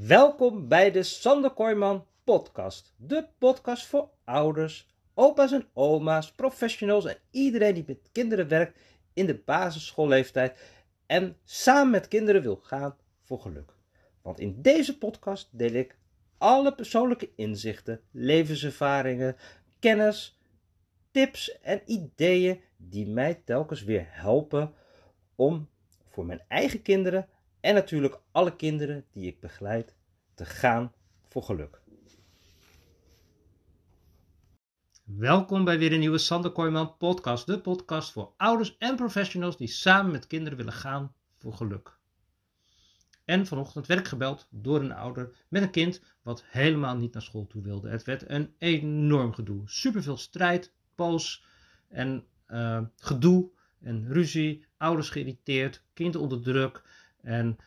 Welkom 0.00 0.68
bij 0.68 0.90
de 0.90 1.02
Sander 1.02 1.50
Kooijman 1.50 2.06
podcast. 2.24 2.94
De 2.96 3.28
podcast 3.38 3.86
voor 3.86 4.10
ouders, 4.24 4.88
opa's 5.14 5.52
en 5.52 5.66
oma's, 5.72 6.32
professionals 6.32 7.04
en 7.04 7.16
iedereen 7.30 7.74
die 7.74 7.84
met 7.86 8.08
kinderen 8.12 8.48
werkt 8.48 8.78
in 9.12 9.26
de 9.26 9.34
basisschoolleeftijd 9.34 10.58
en 11.06 11.36
samen 11.44 11.90
met 11.90 12.08
kinderen 12.08 12.42
wil 12.42 12.56
gaan 12.56 12.96
voor 13.22 13.40
geluk. 13.40 13.72
Want 14.22 14.40
in 14.40 14.62
deze 14.62 14.98
podcast 14.98 15.48
deel 15.52 15.72
ik 15.72 15.96
alle 16.38 16.74
persoonlijke 16.74 17.30
inzichten, 17.36 18.00
levenservaringen, 18.10 19.36
kennis, 19.78 20.40
tips 21.10 21.60
en 21.60 21.82
ideeën 21.86 22.60
die 22.76 23.06
mij 23.06 23.34
telkens 23.44 23.82
weer 23.84 24.06
helpen 24.08 24.74
om 25.34 25.68
voor 26.08 26.26
mijn 26.26 26.42
eigen 26.48 26.82
kinderen 26.82 27.28
en 27.66 27.74
natuurlijk 27.74 28.20
alle 28.32 28.56
kinderen 28.56 29.04
die 29.12 29.26
ik 29.26 29.40
begeleid 29.40 29.94
te 30.34 30.44
gaan 30.44 30.92
voor 31.28 31.42
geluk. 31.42 31.80
Welkom 35.04 35.64
bij 35.64 35.78
weer 35.78 35.92
een 35.92 35.98
nieuwe 35.98 36.18
Sander 36.18 36.50
Kooijman 36.50 36.96
podcast. 36.96 37.46
De 37.46 37.60
podcast 37.60 38.12
voor 38.12 38.32
ouders 38.36 38.76
en 38.78 38.96
professionals 38.96 39.56
die 39.56 39.68
samen 39.68 40.12
met 40.12 40.26
kinderen 40.26 40.58
willen 40.58 40.72
gaan 40.72 41.14
voor 41.38 41.52
geluk. 41.52 41.96
En 43.24 43.46
vanochtend 43.46 43.86
werd 43.86 44.00
ik 44.00 44.06
gebeld 44.06 44.48
door 44.50 44.80
een 44.80 44.92
ouder 44.92 45.32
met 45.48 45.62
een 45.62 45.70
kind 45.70 46.02
wat 46.22 46.44
helemaal 46.46 46.96
niet 46.96 47.12
naar 47.12 47.22
school 47.22 47.46
toe 47.46 47.62
wilde. 47.62 47.88
Het 47.88 48.04
werd 48.04 48.30
een 48.30 48.54
enorm 48.58 49.32
gedoe. 49.32 49.62
Superveel 49.64 50.16
strijd, 50.16 50.72
boos 50.94 51.44
en 51.88 52.24
uh, 52.48 52.82
gedoe 52.96 53.50
en 53.80 54.12
ruzie. 54.12 54.66
Ouders 54.76 55.10
geïrriteerd, 55.10 55.82
kind 55.94 56.16
onder 56.16 56.42
druk. 56.42 56.82
En 57.26 57.58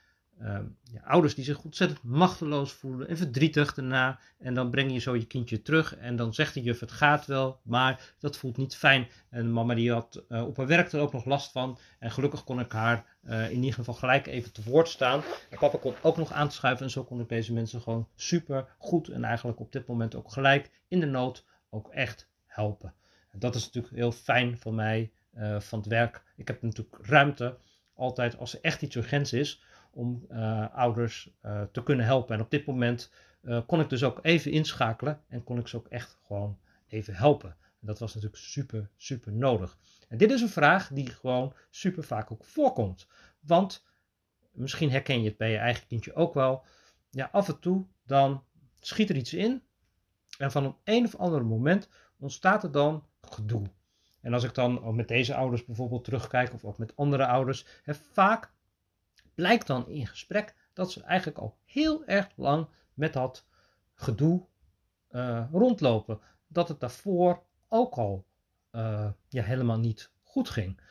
uh, 0.42 0.60
ja, 0.84 1.02
ouders 1.04 1.36
die 1.36 1.44
zich 1.44 1.64
ontzettend 1.64 2.04
machteloos 2.04 2.72
voelen 2.72 3.08
en 3.08 3.18
verdrietig 3.18 3.74
daarna. 3.74 4.20
En 4.38 4.54
dan 4.54 4.70
breng 4.70 4.92
je 4.92 5.00
zo 5.00 5.16
je 5.16 5.26
kindje 5.26 5.62
terug 5.62 5.96
en 5.96 6.16
dan 6.16 6.34
zegt 6.34 6.54
de 6.54 6.62
juf 6.62 6.80
het 6.80 6.92
gaat 6.92 7.26
wel, 7.26 7.60
maar 7.64 8.14
dat 8.20 8.38
voelt 8.38 8.58
niet 8.58 8.76
fijn. 8.76 9.08
En 9.30 9.52
mama 9.52 9.76
die 9.76 9.92
had 9.92 10.24
uh, 10.30 10.48
op 10.48 10.58
haar 10.58 10.68
werk 10.68 10.92
er 10.92 11.00
ook 11.00 11.14
nog 11.14 11.26
last 11.26 11.52
van. 11.52 11.78
En 12.00 12.12
gelukkig 12.12 12.44
kon 12.44 12.60
ik 12.60 12.72
haar 12.72 13.06
uh, 13.24 13.50
in 13.50 13.56
ieder 13.56 13.74
geval 13.74 13.94
gelijk 13.94 14.28
even 14.28 14.54
te 14.54 14.64
woord 14.64 14.88
staan. 14.88 15.22
En 15.50 15.58
papa 15.58 15.78
kon 15.78 15.96
ook 16.02 16.18
nog 16.18 16.32
aanschuiven 16.32 16.86
en 16.86 16.92
zo 16.92 17.04
kon 17.04 17.20
ik 17.20 17.30
deze 17.30 17.54
mensen 17.54 17.82
gewoon 17.82 18.08
super 18.16 18.68
goed 18.78 19.08
en 19.08 19.24
eigenlijk 19.24 19.60
op 19.60 19.72
dit 19.72 19.88
moment 19.88 20.16
ook 20.16 20.32
gelijk 20.32 20.72
in 20.88 21.00
de 21.00 21.06
nood 21.06 21.46
ook 21.70 21.88
echt 21.88 22.30
helpen. 22.46 22.94
En 23.32 23.40
dat 23.40 23.56
is 23.56 23.66
natuurlijk 23.66 23.96
heel 23.96 24.12
fijn 24.12 24.58
voor 24.58 24.74
mij 24.74 25.12
uh, 25.38 25.60
van 25.60 25.80
het 25.80 25.88
werk. 25.88 26.24
Ik 26.36 26.48
heb 26.48 26.62
natuurlijk 26.62 26.98
ruimte 27.02 27.58
altijd 28.00 28.38
als 28.38 28.54
er 28.54 28.60
echt 28.62 28.82
iets 28.82 28.96
urgents 28.96 29.34
is 29.34 29.64
om 29.92 30.26
uh, 30.32 30.76
ouders 30.76 31.30
uh, 31.46 31.62
te 31.72 31.84
kunnen 31.84 32.06
helpen. 32.06 32.36
En 32.36 32.42
op 32.42 32.52
dit 32.52 32.66
moment 32.66 33.12
uh, 33.42 33.60
kon 33.66 33.80
ik 33.80 33.90
dus 33.90 34.04
ook 34.04 34.20
even 34.22 34.52
inschakelen 34.52 35.22
en 35.28 35.44
kon 35.44 35.60
ik 35.60 35.68
ze 35.68 35.78
ook 35.78 35.88
echt 35.88 36.18
gewoon 36.26 36.58
even 36.88 37.16
helpen. 37.16 37.50
En 37.50 37.88
dat 37.88 38.00
was 38.00 38.14
natuurlijk 38.14 38.42
super, 38.42 38.90
super 38.98 39.32
nodig. 39.32 39.78
En 40.08 40.18
dit 40.18 40.32
is 40.32 40.42
een 40.42 40.50
vraag 40.50 40.88
die 40.88 41.10
gewoon 41.10 41.54
super 41.70 42.04
vaak 42.04 42.32
ook 42.32 42.46
voorkomt. 42.46 43.08
Want 43.40 43.86
misschien 44.52 44.92
herken 44.92 45.22
je 45.22 45.30
het 45.30 45.38
bij 45.38 45.52
je 45.52 45.58
eigen 45.58 45.88
kindje 45.88 46.14
ook 46.14 46.34
wel. 46.34 46.66
Ja, 47.10 47.30
af 47.32 47.48
en 47.48 47.60
toe 47.60 47.86
dan 48.06 48.44
schiet 48.80 49.10
er 49.10 49.16
iets 49.16 49.34
in. 49.34 49.64
En 50.38 50.52
van 50.52 50.64
een 50.64 50.76
een 50.84 51.06
of 51.06 51.16
ander 51.16 51.46
moment 51.46 51.90
ontstaat 52.20 52.64
er 52.64 52.72
dan 52.72 53.06
gedoe. 53.22 53.66
En 54.22 54.34
als 54.34 54.44
ik 54.44 54.54
dan 54.54 54.96
met 54.96 55.08
deze 55.08 55.36
ouders 55.36 55.66
bijvoorbeeld 55.66 56.04
terugkijk, 56.04 56.54
of 56.54 56.66
ook 56.66 56.78
met 56.78 56.96
andere 56.96 57.26
ouders, 57.26 57.66
hè, 57.84 57.94
vaak 57.94 58.52
blijkt 59.36 59.68
dan 59.68 59.88
in 59.88 60.08
gesprek 60.08 60.56
dat 60.74 60.92
ze 60.92 61.04
eigenlijk 61.04 61.40
al 61.40 61.58
heel 61.66 62.06
erg 62.06 62.30
lang 62.36 62.68
met 62.94 63.14
dat 63.14 63.46
gedoe 63.94 64.46
uh, 65.12 65.46
rondlopen. 65.52 66.20
Dat 66.48 66.68
het 66.68 66.80
daarvoor 66.80 67.44
ook 67.68 67.96
al 67.96 68.26
uh, 68.72 69.10
ja, 69.28 69.44
helemaal 69.44 69.80
niet 69.80 70.12
goed 70.24 70.50
ging. 70.50 70.82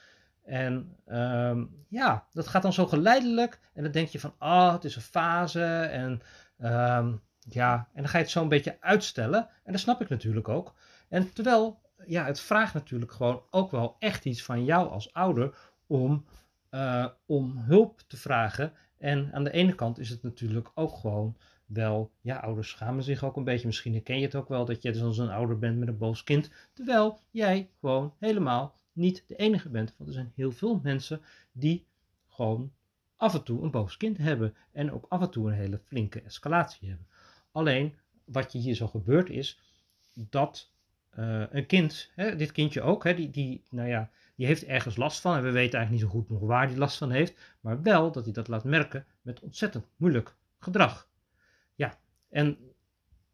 En 0.43 0.97
um, 1.07 1.85
ja, 1.89 2.27
dat 2.33 2.47
gaat 2.47 2.63
dan 2.63 2.73
zo 2.73 2.87
geleidelijk. 2.87 3.61
En 3.75 3.83
dan 3.83 3.93
denk 3.93 4.09
je 4.09 4.21
van, 4.21 4.35
ah, 4.39 4.73
het 4.73 4.85
is 4.85 4.97
een 4.97 5.03
fase. 5.03 5.65
En 5.83 6.23
um, 6.59 7.23
ja, 7.39 7.89
en 7.93 8.03
dan 8.03 8.09
ga 8.09 8.19
je 8.19 8.25
het 8.25 8.33
zo 8.33 8.43
een 8.43 8.49
beetje 8.49 8.77
uitstellen. 8.81 9.49
En 9.65 9.73
dat 9.73 9.81
snap 9.81 10.01
ik 10.01 10.09
natuurlijk 10.09 10.49
ook. 10.49 10.75
En 11.09 11.33
terwijl, 11.33 11.81
ja, 12.07 12.25
het 12.25 12.41
vraagt 12.41 12.75
natuurlijk 12.75 13.13
gewoon 13.13 13.43
ook 13.51 13.71
wel 13.71 13.97
echt 13.99 14.25
iets 14.25 14.43
van 14.43 14.65
jou 14.65 14.91
als 14.91 15.13
ouder 15.13 15.55
om 15.87 16.25
uh, 16.71 17.07
om 17.27 17.57
hulp 17.57 18.01
te 18.07 18.17
vragen. 18.17 18.73
En 18.99 19.33
aan 19.33 19.45
de 19.45 19.51
ene 19.51 19.75
kant 19.75 19.99
is 19.99 20.11
het 20.11 20.23
natuurlijk 20.23 20.71
ook 20.75 20.97
gewoon 20.97 21.37
wel, 21.67 22.11
ja, 22.21 22.39
ouders 22.39 22.69
schamen 22.69 23.03
zich 23.03 23.25
ook 23.25 23.37
een 23.37 23.45
beetje. 23.45 23.67
Misschien 23.67 23.93
herken 23.93 24.19
je 24.19 24.25
het 24.25 24.35
ook 24.35 24.49
wel 24.49 24.65
dat 24.65 24.83
je 24.83 24.93
dus 24.93 25.19
een 25.19 25.31
ouder 25.31 25.59
bent 25.59 25.79
met 25.79 25.89
een 25.89 25.99
boos 25.99 26.25
kind. 26.25 26.51
Terwijl 26.73 27.21
jij 27.31 27.71
gewoon 27.81 28.15
helemaal 28.19 28.75
niet 28.93 29.25
de 29.27 29.37
enige 29.37 29.69
bent. 29.69 29.95
Want 29.97 30.09
er 30.09 30.15
zijn 30.15 30.33
heel 30.35 30.53
veel 30.53 30.81
mensen 30.83 31.21
die 31.53 31.87
gewoon 32.29 32.73
af 33.17 33.35
en 33.35 33.43
toe 33.43 33.63
een 33.63 33.71
boos 33.71 33.97
kind 33.97 34.19
hebben. 34.19 34.55
En 34.73 34.93
ook 34.93 35.07
af 35.09 35.21
en 35.21 35.31
toe 35.31 35.49
een 35.49 35.57
hele 35.57 35.79
flinke 35.79 36.21
escalatie 36.21 36.89
hebben. 36.89 37.07
Alleen 37.53 37.95
wat 38.25 38.53
je 38.53 38.59
hier 38.59 38.75
zo 38.75 38.87
gebeurt 38.87 39.31
is 39.31 39.61
dat 40.15 40.71
uh, 41.19 41.45
een 41.51 41.67
kind, 41.67 42.11
hè, 42.15 42.37
dit 42.37 42.53
kindje 42.53 42.83
ook, 42.83 43.05
hè, 43.05 43.15
die, 43.15 43.31
die, 43.31 43.65
nou 43.71 43.89
ja, 43.89 44.11
die 44.35 44.47
heeft 44.47 44.65
ergens 44.65 44.97
last 44.97 45.21
van. 45.21 45.37
En 45.37 45.43
we 45.43 45.51
weten 45.51 45.79
eigenlijk 45.79 45.91
niet 45.91 46.01
zo 46.01 46.19
goed 46.19 46.29
nog 46.29 46.41
waar 46.41 46.69
die 46.69 46.79
last 46.79 46.99
van 46.99 47.11
heeft. 47.11 47.57
Maar 47.61 47.83
wel 47.83 48.13
dat 48.13 48.25
hij 48.25 48.33
dat 48.33 48.49
laat 48.49 48.65
merken 48.65 49.07
met 49.23 49.41
ontzettend 49.41 49.87
moeilijk 49.97 50.37
gedrag. 50.59 51.09
Ja, 51.75 51.99
en 52.29 52.59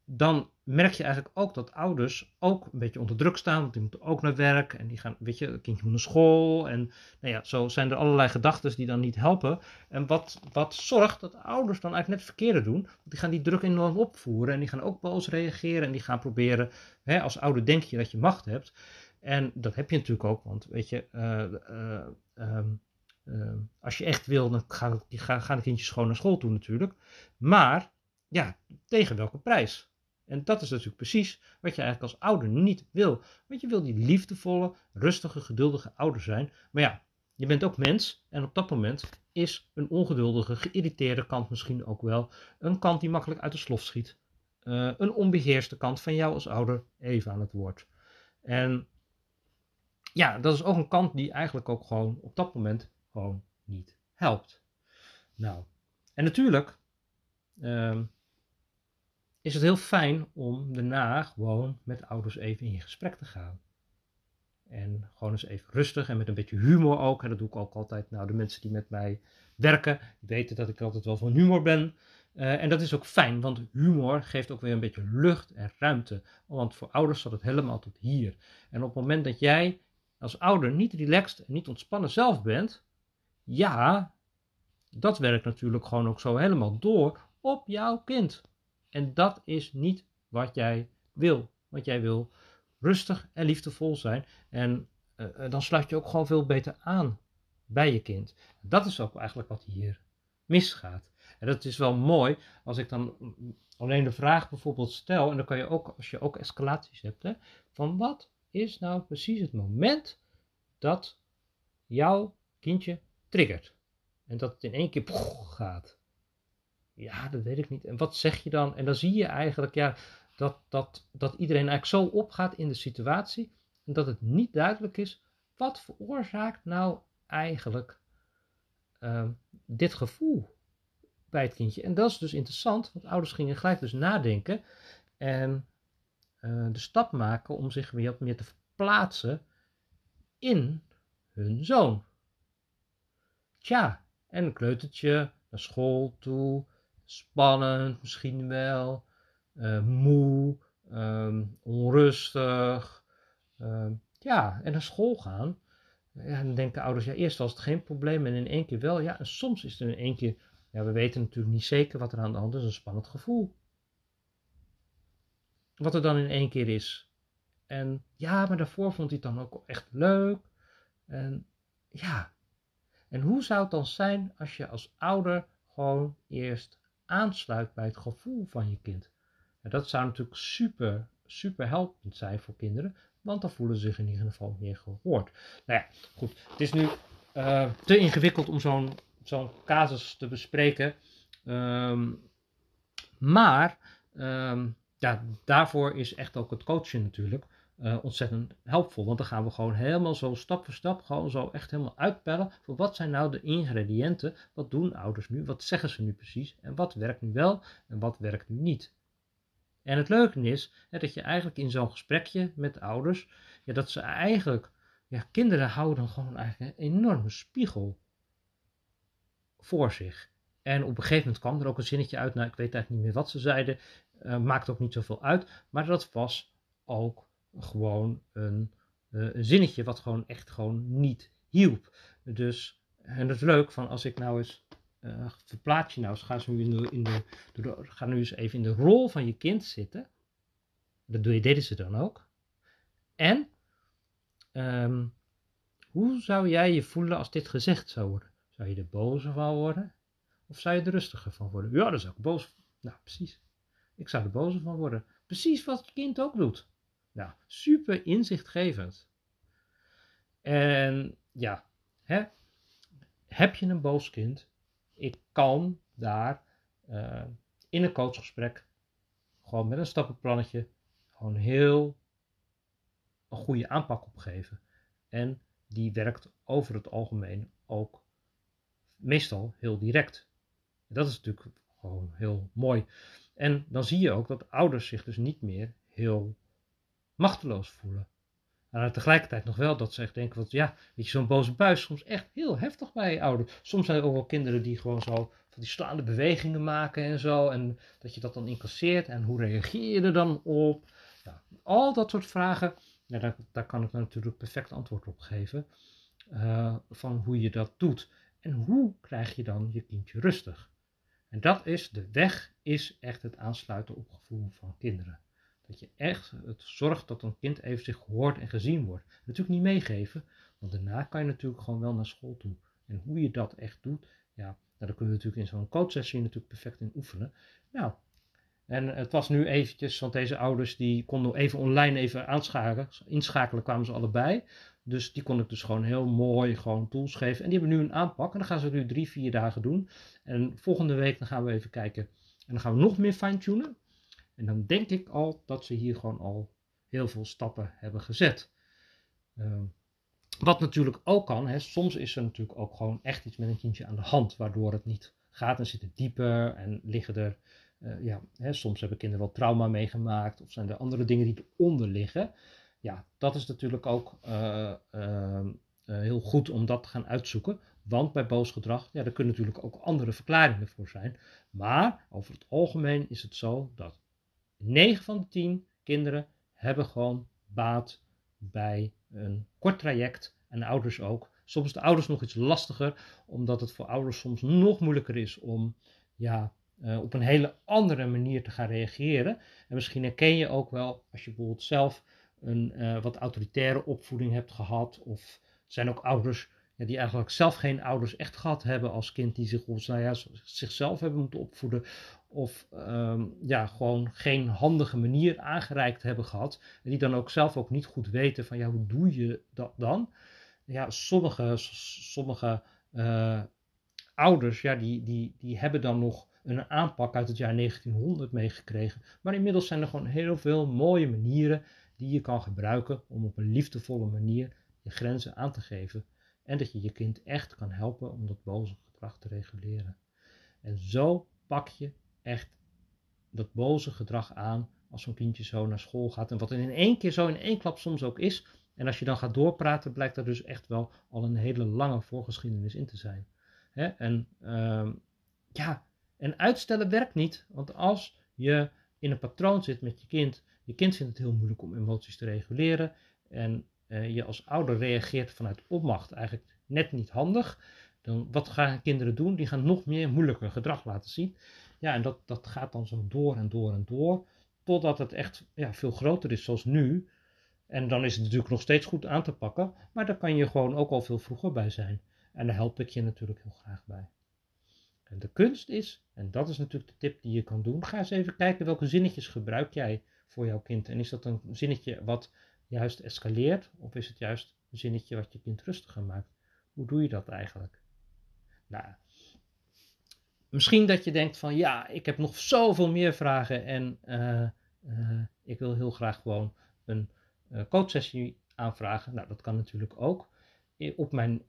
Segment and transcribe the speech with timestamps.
[0.04, 3.60] dan merk je eigenlijk ook dat ouders ook een beetje onder druk staan.
[3.60, 4.72] Want die moeten ook naar werk.
[4.72, 6.68] En die gaan, weet je, het kindje moet naar school.
[6.68, 9.58] En nou ja, zo zijn er allerlei gedachten die dan niet helpen.
[9.88, 12.88] En wat, wat zorgt dat ouders dan eigenlijk net verkeerde doen.
[13.02, 14.54] Die gaan die druk enorm opvoeren.
[14.54, 15.82] En die gaan ook boos reageren.
[15.82, 16.70] En die gaan proberen,
[17.02, 18.72] hè, als ouder denk je dat je macht hebt.
[19.20, 22.80] En dat heb je natuurlijk ook, want weet je, uh, uh, um,
[23.24, 26.50] uh, als je echt wil, dan gaan, gaan, gaan de kindjes gewoon naar school toe
[26.50, 26.92] natuurlijk.
[27.36, 27.90] Maar
[28.28, 29.93] ja, tegen welke prijs?
[30.26, 33.22] En dat is natuurlijk precies wat je eigenlijk als ouder niet wil.
[33.46, 36.52] Want je wil die liefdevolle, rustige, geduldige ouder zijn.
[36.70, 37.02] Maar ja,
[37.34, 42.02] je bent ook mens en op dat moment is een ongeduldige, geïrriteerde kant misschien ook
[42.02, 44.16] wel een kant die makkelijk uit de slof schiet.
[44.62, 47.86] een onbeheerste kant van jou als ouder even aan het woord.
[48.42, 48.88] En
[50.12, 53.96] ja, dat is ook een kant die eigenlijk ook gewoon op dat moment gewoon niet
[54.14, 54.62] helpt.
[55.34, 55.64] Nou,
[56.14, 56.78] en natuurlijk
[57.60, 58.10] um,
[59.44, 63.60] is het heel fijn om daarna gewoon met ouders even in gesprek te gaan.
[64.68, 67.22] En gewoon eens even rustig en met een beetje humor ook.
[67.22, 68.10] En dat doe ik ook altijd.
[68.10, 69.20] Nou, de mensen die met mij
[69.54, 71.94] werken, weten dat ik altijd wel van humor ben.
[72.34, 75.72] Uh, en dat is ook fijn, want humor geeft ook weer een beetje lucht en
[75.78, 76.22] ruimte.
[76.46, 78.36] Want voor ouders staat het helemaal tot hier.
[78.70, 79.80] En op het moment dat jij
[80.18, 82.84] als ouder niet relaxed en niet ontspannen zelf bent,
[83.42, 84.14] ja,
[84.90, 88.42] dat werkt natuurlijk gewoon ook zo helemaal door op jouw kind.
[88.94, 91.50] En dat is niet wat jij wil.
[91.68, 92.30] Want jij wil
[92.80, 94.24] rustig en liefdevol zijn.
[94.50, 97.18] En uh, dan sluit je ook gewoon veel beter aan
[97.66, 98.34] bij je kind.
[98.60, 100.00] Dat is ook eigenlijk wat hier
[100.44, 101.10] misgaat.
[101.38, 103.16] En dat is wel mooi als ik dan
[103.76, 105.30] alleen de vraag bijvoorbeeld stel.
[105.30, 107.32] En dan kan je ook, als je ook escalaties hebt, hè,
[107.70, 110.20] van wat is nou precies het moment
[110.78, 111.18] dat
[111.86, 113.74] jouw kindje triggert.
[114.26, 115.04] En dat het in één keer
[115.44, 115.98] gaat.
[116.94, 117.84] Ja, dat weet ik niet.
[117.84, 118.76] En wat zeg je dan?
[118.76, 119.96] En dan zie je eigenlijk ja,
[120.36, 123.52] dat, dat, dat iedereen eigenlijk zo opgaat in de situatie.
[123.84, 125.22] En dat het niet duidelijk is
[125.56, 127.98] wat veroorzaakt nou eigenlijk
[129.00, 129.28] uh,
[129.66, 130.56] dit gevoel
[131.30, 131.82] bij het kindje.
[131.82, 134.62] En dat is dus interessant, want ouders gingen gelijk dus nadenken
[135.16, 135.66] en
[136.40, 139.46] uh, de stap maken om zich weer wat meer te verplaatsen
[140.38, 140.82] in
[141.32, 142.04] hun zoon.
[143.58, 146.64] Tja, en een kleutertje naar school toe,
[147.04, 149.04] spannend misschien wel,
[149.54, 150.56] uh, moe,
[150.92, 153.04] um, onrustig.
[153.58, 153.86] Uh,
[154.18, 155.58] ja, en naar school gaan.
[156.12, 159.00] Ja, dan denken ouders, ja, eerst was het geen probleem en in één keer wel.
[159.00, 160.36] Ja, en soms is er in één keer,
[160.70, 163.54] ja, we weten natuurlijk niet zeker wat er aan de hand is, een spannend gevoel.
[165.76, 167.10] Wat er dan in één keer is.
[167.66, 170.38] En ja, maar daarvoor vond hij het dan ook echt leuk.
[171.06, 171.46] En
[171.88, 172.32] ja,
[173.08, 177.96] en hoe zou het dan zijn als je als ouder gewoon eerst aansluit bij het
[177.96, 179.10] gevoel van je kind?
[179.62, 183.98] Ja, dat zou natuurlijk super, super helpend zijn voor kinderen, want dan voelen ze zich
[183.98, 185.30] in ieder geval meer gehoord.
[185.66, 186.32] Nou ja, goed.
[186.50, 186.88] Het is nu
[187.34, 188.92] uh, te ingewikkeld om zo'n
[189.24, 190.94] zo'n casus te bespreken.
[191.44, 192.22] Um,
[193.18, 193.78] maar
[194.16, 197.44] um, ja, daarvoor is echt ook het coachen natuurlijk
[197.80, 199.04] uh, ontzettend helpvol.
[199.04, 202.52] Want dan gaan we gewoon helemaal zo stap voor stap, gewoon zo echt helemaal uitpellen.
[202.62, 204.34] Voor wat zijn nou de ingrediënten?
[204.52, 205.44] Wat doen ouders nu?
[205.44, 206.56] Wat zeggen ze nu precies?
[206.60, 208.92] En wat werkt nu wel en wat werkt nu niet?
[209.82, 213.28] En het leuke is hè, dat je eigenlijk in zo'n gesprekje met ouders,
[213.64, 214.70] ja, dat ze eigenlijk,
[215.08, 217.98] ja, kinderen houden gewoon eigenlijk een enorme spiegel
[219.58, 220.30] voor zich.
[220.62, 223.02] En op een gegeven moment kwam er ook een zinnetje uit, nou ik weet eigenlijk
[223.02, 223.78] niet meer wat ze zeiden,
[224.22, 226.52] uh, maakt ook niet zoveel uit, maar dat was
[226.84, 227.26] ook
[227.58, 228.72] gewoon een,
[229.10, 231.96] uh, een zinnetje wat gewoon echt gewoon niet hielp.
[232.22, 234.66] Dus, en dat is leuk van als ik nou eens
[235.00, 238.82] uh, verplaats je nou eens, ga, nu in de, ga nu eens even in de
[238.82, 240.08] rol van je kind zitten.
[241.04, 242.26] Dat doe je, deden ze dan ook.
[243.14, 243.48] En
[244.52, 245.14] um,
[245.90, 248.30] hoe zou jij je voelen als dit gezegd zou worden?
[248.50, 249.94] Zou je er bozer van worden?
[250.46, 251.70] Of zou je er rustiger van worden?
[251.70, 253.40] Ja, daar zou ik boos Nou, precies.
[253.94, 255.04] Ik zou er bozer van worden.
[255.26, 256.66] Precies wat je kind ook doet.
[257.14, 259.08] Nou, super inzichtgevend.
[260.42, 261.64] En ja,
[262.02, 262.24] hè,
[263.26, 264.48] heb je een boos kind?
[264.94, 266.42] Ik kan daar
[266.90, 267.24] uh,
[267.68, 268.66] in een coachgesprek
[269.42, 270.68] gewoon met een stappenplannetje
[271.12, 271.96] gewoon heel
[273.28, 274.60] een goede aanpak opgeven.
[275.08, 278.02] En die werkt over het algemeen ook
[278.96, 280.28] meestal heel direct.
[280.86, 282.84] Dat is natuurlijk gewoon heel mooi.
[283.34, 286.36] En dan zie je ook dat ouders zich dus niet meer heel
[287.14, 288.08] machteloos voelen.
[288.74, 291.82] Maar tegelijkertijd nog wel dat ze echt denken, wat ja, weet je, zo'n boze buis
[291.82, 293.58] soms echt heel heftig bij ouders.
[293.62, 295.14] Soms zijn er ook wel kinderen die gewoon zo
[295.48, 297.48] van die slaande bewegingen maken en zo.
[297.48, 300.90] En dat je dat dan incasseert en hoe reageer je er dan op?
[301.24, 302.74] Ja, al dat soort vragen,
[303.06, 305.66] ja, daar, daar kan ik natuurlijk perfect antwoord op geven.
[306.32, 308.10] Uh, van hoe je dat doet.
[308.40, 310.70] En hoe krijg je dan je kindje rustig?
[311.28, 315.18] En dat is, de weg is echt het aansluiten op gevoel van kinderen.
[315.66, 319.04] Dat je echt het zorgt dat een kind even zich gehoord en gezien wordt.
[319.24, 320.24] Natuurlijk niet meegeven,
[320.58, 322.54] want daarna kan je natuurlijk gewoon wel naar school toe.
[322.86, 326.20] En hoe je dat echt doet, ja, nou, daar kunnen we natuurlijk in zo'n coachsessie
[326.20, 327.32] natuurlijk perfect in oefenen.
[327.70, 327.92] Nou,
[328.66, 332.88] en het was nu eventjes, want deze ouders die konden even online even aanschakelen.
[333.06, 334.42] Inschakelen kwamen ze allebei.
[334.82, 337.44] Dus die kon ik dus gewoon heel mooi gewoon tools geven.
[337.44, 338.32] En die hebben nu een aanpak.
[338.32, 339.88] En dan gaan ze nu drie, vier dagen doen.
[340.22, 342.02] En volgende week dan gaan we even kijken.
[342.46, 343.76] En dan gaan we nog meer fine-tunen.
[344.34, 346.52] En dan denk ik al dat ze hier gewoon al
[346.88, 348.50] heel veel stappen hebben gezet.
[349.34, 349.60] Uh,
[350.38, 353.58] wat natuurlijk ook kan, hè, soms is er natuurlijk ook gewoon echt iets met een
[353.58, 357.36] kindje aan de hand, waardoor het niet gaat en zit dieper en liggen er,
[357.78, 361.46] uh, ja, hè, soms hebben kinderen wel trauma meegemaakt of zijn er andere dingen die
[361.56, 362.32] eronder liggen.
[362.80, 364.74] Ja, dat is natuurlijk ook uh,
[365.84, 369.64] heel goed om dat te gaan uitzoeken, want bij boos gedrag, ja, daar kunnen natuurlijk
[369.64, 371.16] ook andere verklaringen voor zijn.
[371.50, 373.96] Maar over het algemeen is het zo dat
[374.56, 378.02] 9 van de 10 kinderen hebben gewoon baat
[378.38, 381.30] bij een kort traject en ouders ook.
[381.44, 385.76] Soms de ouders nog iets lastiger, omdat het voor ouders soms nog moeilijker is om
[386.14, 389.38] ja, uh, op een hele andere manier te gaan reageren.
[389.68, 392.02] En misschien herken je ook wel als je bijvoorbeeld zelf
[392.40, 397.82] een uh, wat autoritaire opvoeding hebt gehad, of zijn ook ouders die eigenlijk zelf geen
[397.82, 400.14] ouders echt gehad hebben als kind, die zich nou ja,
[400.44, 401.84] zichzelf hebben moeten opvoeden,
[402.28, 407.56] of um, ja, gewoon geen handige manier aangereikt hebben gehad, en die dan ook zelf
[407.56, 410.12] ook niet goed weten van ja, hoe doe je dat dan?
[410.64, 412.62] Ja, sommige, sommige
[412.92, 413.42] uh,
[414.14, 419.02] ouders, ja, die, die, die hebben dan nog een aanpak uit het jaar 1900 meegekregen.
[419.20, 421.62] Maar inmiddels zijn er gewoon heel veel mooie manieren
[421.96, 426.04] die je kan gebruiken om op een liefdevolle manier je grenzen aan te geven.
[426.44, 429.96] En dat je je kind echt kan helpen om dat boze gedrag te reguleren.
[430.60, 432.48] En zo pak je echt
[433.30, 436.30] dat boze gedrag aan als zo'n kindje zo naar school gaat.
[436.30, 438.46] En wat in één keer zo in één klap soms ook is.
[438.74, 442.02] En als je dan gaat doorpraten, blijkt er dus echt wel al een hele lange
[442.02, 443.26] voorgeschiedenis in te zijn.
[443.72, 443.86] Hè?
[443.86, 444.92] En uh,
[445.52, 445.86] ja,
[446.16, 447.46] en uitstellen werkt niet.
[447.48, 451.36] Want als je in een patroon zit met je kind, je kind vindt het heel
[451.36, 452.92] moeilijk om emoties te reguleren.
[453.28, 457.58] En uh, je als ouder reageert vanuit opmacht eigenlijk net niet handig.
[458.00, 459.34] Dan, wat gaan kinderen doen?
[459.34, 461.36] Die gaan nog meer moeilijker gedrag laten zien.
[461.78, 464.26] Ja, en dat, dat gaat dan zo door en door en door.
[464.62, 467.08] Totdat het echt ja, veel groter is zoals nu.
[467.66, 469.74] En dan is het natuurlijk nog steeds goed aan te pakken.
[469.92, 472.00] Maar daar kan je gewoon ook al veel vroeger bij zijn.
[472.32, 474.08] En daar help ik je natuurlijk heel graag bij.
[475.04, 477.84] En de kunst is, en dat is natuurlijk de tip die je kan doen.
[477.84, 480.88] Ga eens even kijken welke zinnetjes gebruik jij voor jouw kind.
[480.88, 482.32] En is dat een zinnetje wat
[482.66, 483.70] juist escaleert?
[483.78, 486.34] Of is het juist een zinnetje wat je kind rustiger maakt?
[486.72, 487.80] Hoe doe je dat eigenlijk?
[488.66, 488.84] Nou,
[490.48, 494.48] misschien dat je denkt van ja, ik heb nog zoveel meer vragen en uh,
[494.88, 496.54] uh, ik wil heel graag gewoon
[496.84, 497.10] een
[497.52, 499.14] uh, coachsessie aanvragen.
[499.14, 500.32] Nou, dat kan natuurlijk ook.
[500.96, 501.42] Op mijn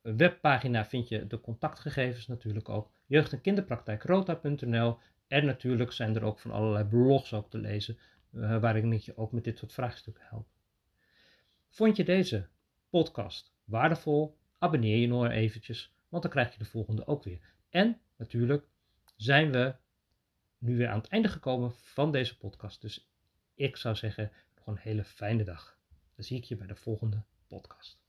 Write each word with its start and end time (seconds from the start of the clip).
webpagina 0.00 0.84
vind 0.84 1.08
je 1.08 1.26
de 1.26 1.40
contactgegevens 1.40 2.26
natuurlijk 2.26 2.68
ook. 2.68 2.90
Jeugd- 3.06 3.32
en 3.32 3.40
kinderpraktijkrota.nl 3.40 4.98
en 5.26 5.46
natuurlijk 5.46 5.92
zijn 5.92 6.16
er 6.16 6.24
ook 6.24 6.38
van 6.38 6.50
allerlei 6.50 6.84
blogs 6.84 7.34
ook 7.34 7.50
te 7.50 7.58
lezen 7.58 7.98
waar 8.30 8.76
ik 8.76 9.00
je 9.00 9.16
ook 9.16 9.32
met 9.32 9.44
dit 9.44 9.58
soort 9.58 9.72
vraagstukken 9.72 10.24
help. 10.26 10.48
Vond 11.68 11.96
je 11.96 12.04
deze 12.04 12.48
podcast 12.88 13.52
waardevol? 13.64 14.38
Abonneer 14.58 14.96
je 14.96 15.06
nog 15.06 15.28
eventjes, 15.28 15.94
want 16.08 16.22
dan 16.22 16.32
krijg 16.32 16.52
je 16.52 16.58
de 16.58 16.64
volgende 16.64 17.06
ook 17.06 17.24
weer. 17.24 17.40
En 17.68 18.00
natuurlijk 18.16 18.64
zijn 19.16 19.52
we 19.52 19.74
nu 20.58 20.76
weer 20.76 20.88
aan 20.88 20.98
het 20.98 21.08
einde 21.08 21.28
gekomen 21.28 21.72
van 21.72 22.12
deze 22.12 22.38
podcast. 22.38 22.80
Dus 22.80 23.10
ik 23.54 23.76
zou 23.76 23.94
zeggen, 23.94 24.32
nog 24.56 24.66
een 24.66 24.76
hele 24.76 25.04
fijne 25.04 25.44
dag. 25.44 25.78
Dan 26.14 26.24
zie 26.24 26.36
ik 26.36 26.44
je 26.44 26.56
bij 26.56 26.66
de 26.66 26.76
volgende 26.76 27.22
podcast. 27.46 27.99